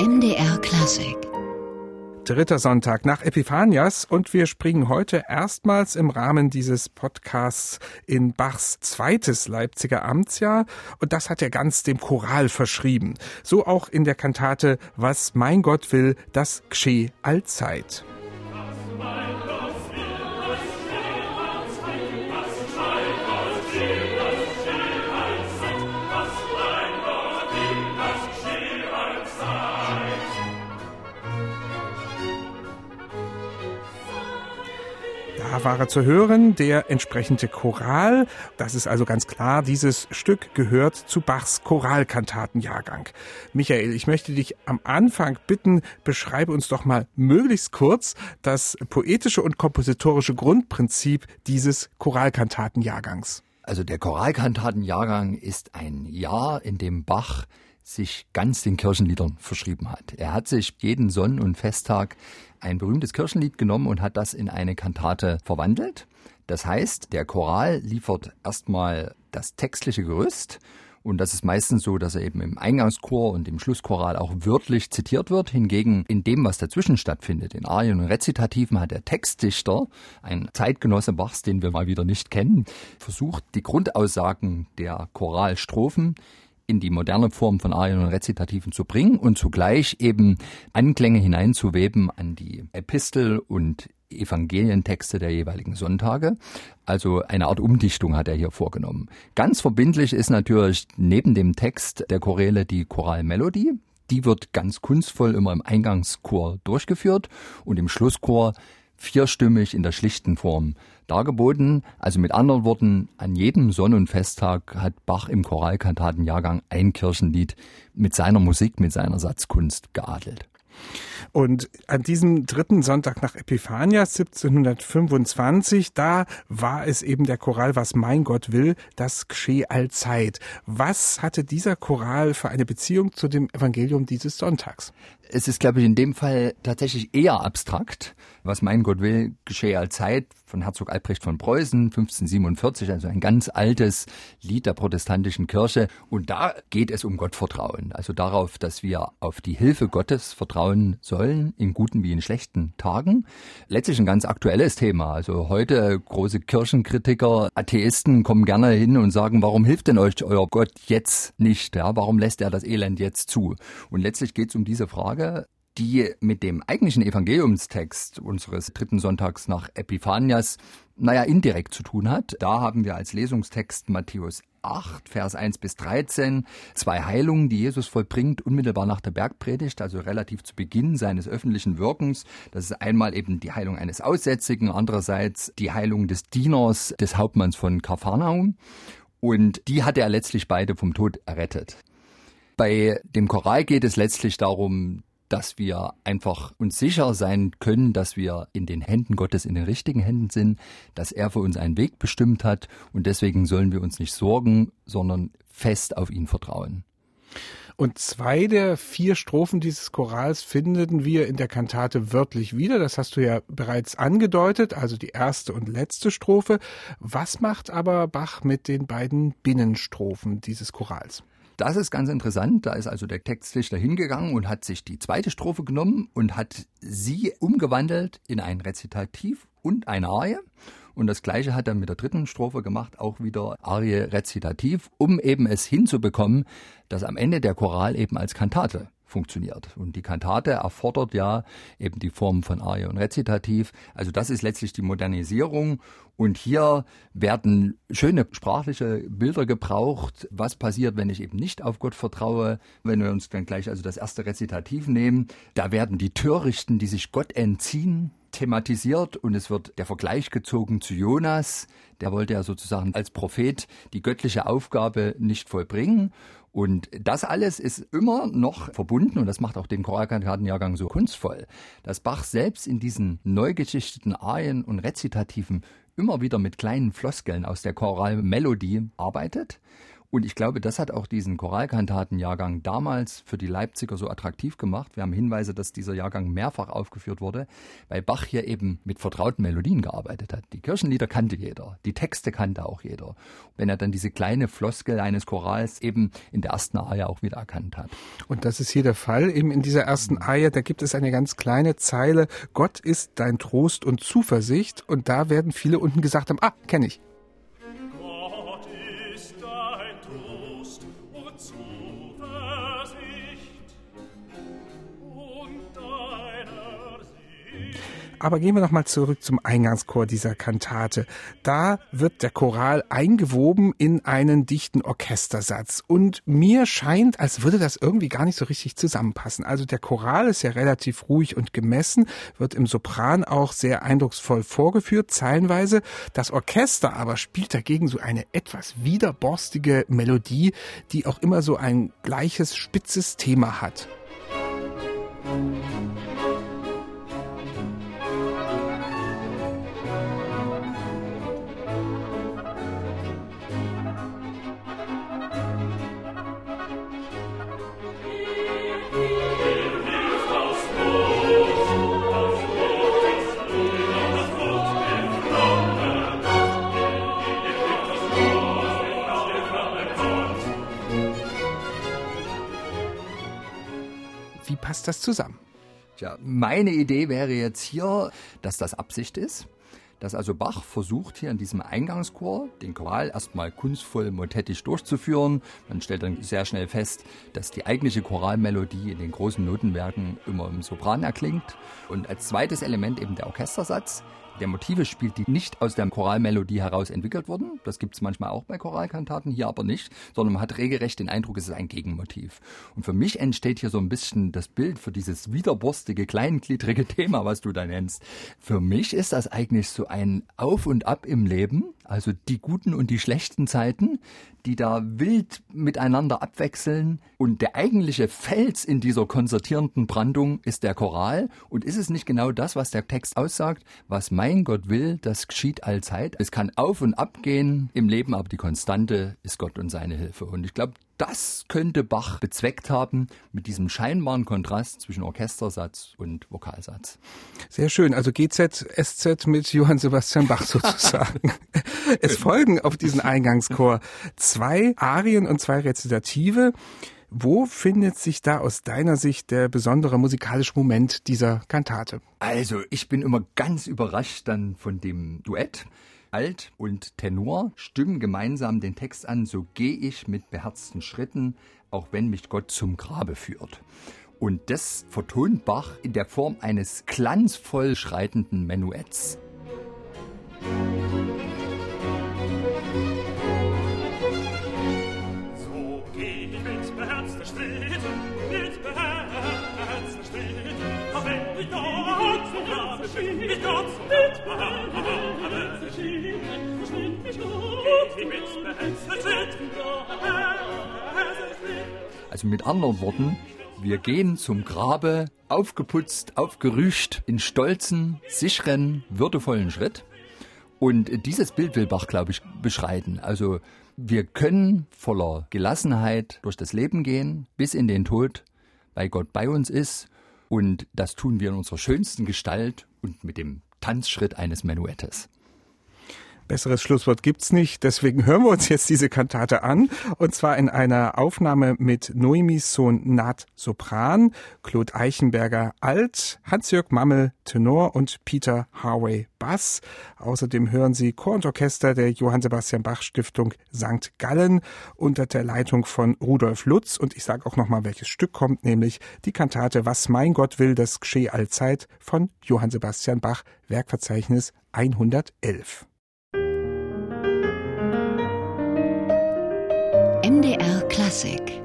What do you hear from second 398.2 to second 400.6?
auch bei Choralkantaten, hier aber nicht, sondern man hat